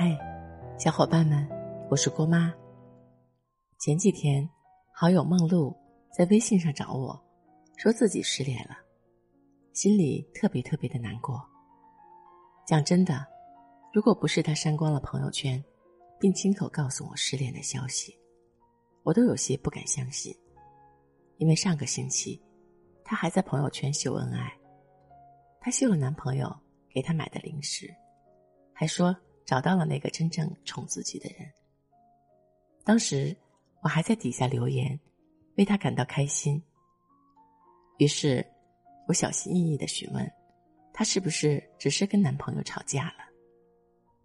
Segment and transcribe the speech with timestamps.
[0.00, 0.16] 嗨，
[0.78, 1.44] 小伙伴们，
[1.90, 2.54] 我是郭妈。
[3.80, 4.48] 前几天，
[4.94, 5.76] 好友梦露
[6.16, 7.20] 在微信上找我，
[7.76, 8.76] 说自己失恋了，
[9.72, 11.44] 心里特别特别的难过。
[12.64, 13.26] 讲真的，
[13.92, 15.60] 如果不是他删光了朋友圈，
[16.20, 18.16] 并亲口告诉我失恋的消息，
[19.02, 20.32] 我都有些不敢相信。
[21.38, 22.40] 因为上个星期，
[23.02, 24.56] 她还在朋友圈秀恩爱，
[25.58, 26.56] 她秀了男朋友
[26.88, 27.92] 给她买的零食，
[28.72, 29.12] 还说。
[29.48, 31.50] 找到了那个真正宠自己的人。
[32.84, 33.34] 当时
[33.80, 35.00] 我还在底下留言，
[35.56, 36.62] 为他感到开心。
[37.96, 38.46] 于是，
[39.06, 40.30] 我小心翼翼的询问，
[40.92, 43.24] 他是不是只是跟男朋友吵架了？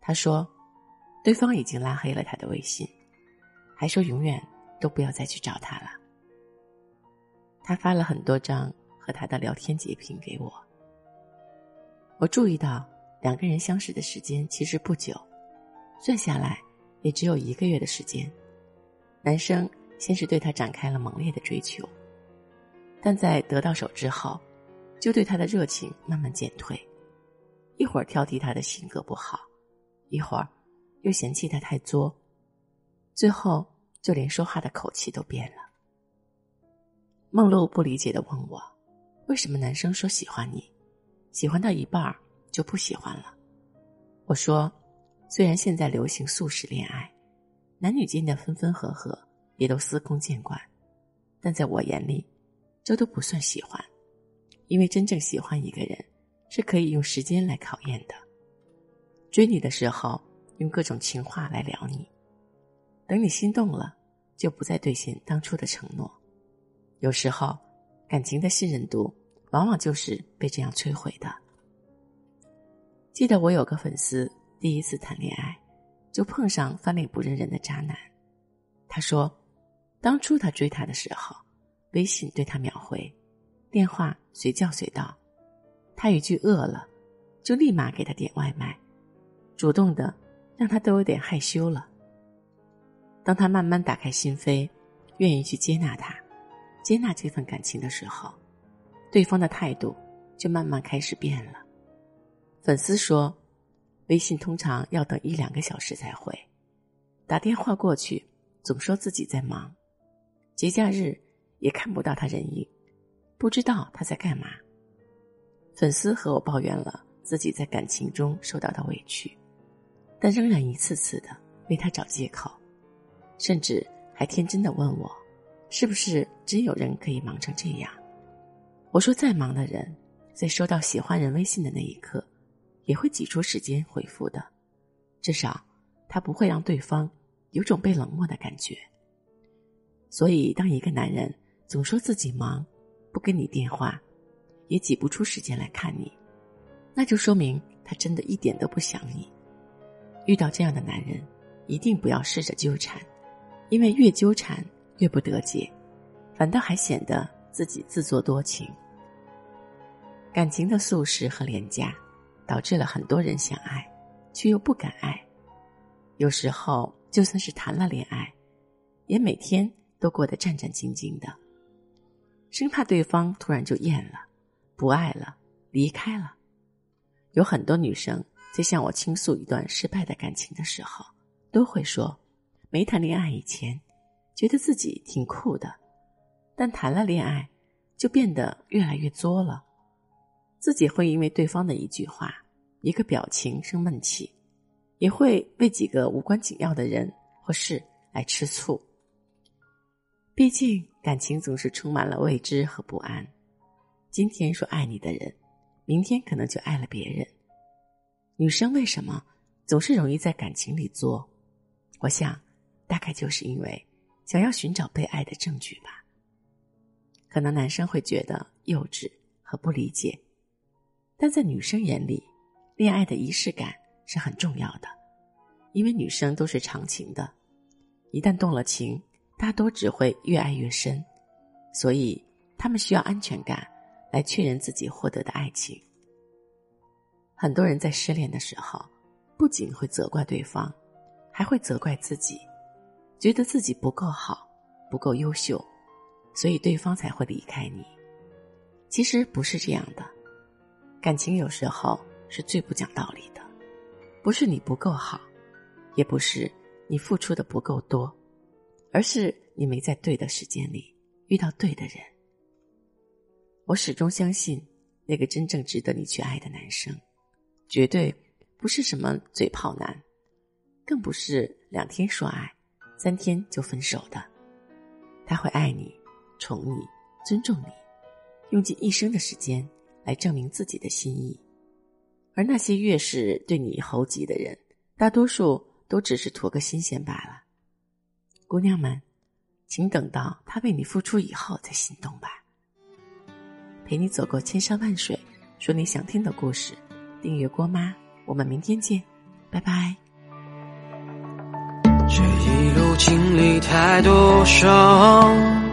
[0.02, 0.46] 他说，
[1.24, 2.86] 对方已经拉黑了他的微信，
[3.78, 4.46] 还说永远
[4.82, 5.92] 都不要再去找他了。
[7.64, 10.52] 他发了很多张和他的聊天截屏给我，
[12.18, 12.86] 我注意到。
[13.24, 15.16] 两个人相识的时间其实不久，
[16.02, 16.60] 算下来
[17.04, 18.30] 也只有一个月的时间。
[19.22, 21.88] 男生先是对她展开了猛烈的追求，
[23.02, 24.38] 但在得到手之后，
[25.00, 26.78] 就对她的热情慢慢减退。
[27.78, 29.40] 一会儿挑剔她的性格不好，
[30.10, 30.46] 一会儿
[31.04, 32.14] 又嫌弃她太作，
[33.14, 33.66] 最后
[34.02, 35.64] 就连说话的口气都变了。
[37.32, 38.62] 梦露不理解的问我
[39.28, 40.70] ：“为什么男生说喜欢你，
[41.32, 42.14] 喜欢到一半儿？”
[42.54, 43.36] 就不喜欢了。
[44.26, 44.72] 我说，
[45.28, 47.12] 虽然现在流行速食恋爱，
[47.80, 49.18] 男女间的分分合合
[49.58, 50.58] 也都司空见惯，
[51.42, 52.26] 但在我眼里，
[52.84, 53.84] 这都不算喜欢。
[54.68, 55.98] 因为真正喜欢一个人，
[56.50, 58.16] 是可以用时间来考验的。
[59.32, 60.22] 追你的时候，
[60.60, 62.08] 用各种情话来撩你；
[63.08, 63.94] 等你心动了，
[64.38, 66.10] 就不再兑现当初的承诺。
[67.00, 67.58] 有时候，
[68.08, 69.14] 感情的信任度
[69.52, 71.43] 往往就是被这样摧毁的。
[73.14, 74.30] 记得我有个粉丝
[74.60, 75.56] 第一次谈恋爱，
[76.12, 77.96] 就碰上翻脸不认人的渣男。
[78.88, 79.32] 他说，
[80.02, 81.36] 当初他追她的时候，
[81.92, 83.14] 微信对他秒回，
[83.70, 85.16] 电话随叫随到。
[85.96, 86.88] 他一句饿了，
[87.44, 88.76] 就立马给他点外卖，
[89.56, 90.12] 主动的
[90.58, 91.88] 让他都有点害羞了。
[93.24, 94.68] 当他慢慢打开心扉，
[95.18, 96.16] 愿意去接纳他，
[96.84, 98.34] 接纳这份感情的时候，
[99.12, 99.96] 对方的态度
[100.36, 101.63] 就慢慢开始变了。
[102.64, 103.38] 粉丝说
[104.08, 106.34] ：“微信通常要等一两个小时才回，
[107.28, 108.26] 打电话过去
[108.64, 109.70] 总说自己在忙，
[110.56, 111.14] 节假日
[111.60, 112.66] 也看不到他人影，
[113.38, 114.48] 不知道他在干嘛。”
[115.76, 119.38] 粉丝和我抱怨了自己在感情中受到的委屈，
[120.18, 121.36] 但仍然一次次的
[121.70, 122.50] 为他找借口，
[123.40, 125.12] 甚至还天真的问我
[125.70, 127.92] ：“是不是真有人可以忙成这样？”
[128.92, 129.94] 我说：“再忙的人，
[130.34, 132.26] 在收到喜欢人微信的那一刻。”
[132.86, 134.44] 也会挤出时间回复的，
[135.22, 135.60] 至少
[136.08, 137.10] 他不会让对方
[137.52, 138.78] 有种被冷漠的感觉。
[140.10, 141.34] 所以，当一个男人
[141.68, 142.66] 总说自己忙，
[143.12, 144.00] 不跟你电话，
[144.68, 146.12] 也挤不出时间来看你，
[146.94, 149.32] 那就说明他真的一点都不想你。
[150.26, 151.22] 遇到这样的男人，
[151.68, 153.02] 一定不要试着纠缠，
[153.70, 154.64] 因为越纠缠
[155.00, 155.72] 越不得解，
[156.36, 158.70] 反倒还显得自己自作多情。
[160.32, 161.96] 感情的速食和廉价。
[162.48, 163.86] 导致了很多人想爱，
[164.34, 165.20] 却又不敢爱。
[166.18, 168.32] 有时候就算是谈了恋爱，
[169.08, 171.28] 也每天都过得战战兢兢的，
[172.52, 174.20] 生怕对方突然就厌了、
[174.76, 175.36] 不爱了、
[175.72, 176.34] 离开了。
[177.32, 178.24] 有很多女生
[178.54, 181.04] 在向我倾诉一段失败的感情的时候，
[181.52, 182.16] 都会说：
[182.70, 183.80] 没谈恋爱以前，
[184.36, 185.74] 觉得自己挺酷的，
[186.56, 187.50] 但谈了恋爱，
[187.98, 189.64] 就变得越来越作了。
[190.64, 192.34] 自己会因为对方的一句话、
[192.80, 194.34] 一个表情生闷气，
[194.98, 198.82] 也会为几个无关紧要的人或事来吃醋。
[200.34, 203.28] 毕竟感情总是充满了未知和不安。
[204.10, 205.36] 今天说爱你的人，
[205.84, 207.28] 明天可能就爱了别人。
[208.38, 209.22] 女生为什么
[209.66, 211.30] 总是容易在感情里作？
[212.00, 212.40] 我想，
[212.88, 213.86] 大概就是因为
[214.24, 216.06] 想要寻找被爱的证据吧。
[217.28, 219.12] 可能男生会觉得幼稚
[219.42, 220.18] 和不理解。
[221.18, 222.24] 但在女生眼里，
[222.76, 223.74] 恋爱的仪式感
[224.06, 224.88] 是很重要的，
[225.74, 227.32] 因为女生都是长情的，
[228.12, 229.02] 一旦动了情，
[229.38, 231.04] 大多只会越爱越深，
[231.74, 232.22] 所以
[232.58, 233.68] 他们需要安全感
[234.12, 235.82] 来确认自己获得的爱情。
[237.36, 238.84] 很多人在失恋的时候，
[239.38, 240.74] 不仅会责怪对方，
[241.32, 242.40] 还会责怪自己，
[243.20, 244.48] 觉得自己不够好，
[244.90, 245.64] 不够优秀，
[246.36, 247.84] 所以对方才会离开你。
[248.90, 250.06] 其实不是这样的。
[251.04, 253.42] 感情有时候是最不讲道理的，
[254.24, 255.20] 不是你不够好，
[255.98, 256.50] 也不是
[256.88, 258.10] 你付出的不够多，
[258.94, 260.96] 而是你没在对的时间里
[261.28, 261.96] 遇到对的人。
[263.66, 264.66] 我始终相信，
[265.06, 266.98] 那个真正值得你去爱的男生，
[267.68, 268.16] 绝对
[268.58, 270.02] 不是什么嘴炮男，
[270.86, 272.50] 更不是两天说爱，
[272.98, 274.24] 三天就分手的。
[275.26, 275.94] 他会爱你，
[276.40, 276.80] 宠你，
[277.26, 277.66] 尊重你，
[278.52, 279.70] 用尽一生的时间
[280.04, 281.40] 来证明自己的心意。
[282.36, 284.58] 而那些越是对你猴急的人，
[284.98, 287.44] 大多数都只是图个新鲜罢了。
[288.48, 289.02] 姑娘们，
[289.68, 292.30] 请等到他为你付出以后再心动吧。
[293.86, 295.20] 陪你走过千山万水，
[295.60, 296.74] 说你想听的故事。
[297.22, 297.94] 订阅郭妈，
[298.26, 299.02] 我们明天见，
[299.50, 299.96] 拜拜。
[302.10, 305.73] 这一路经历太多伤，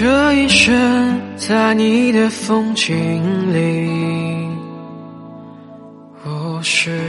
[0.00, 4.48] 这一生在你的风景里，
[6.24, 6.99] 我是？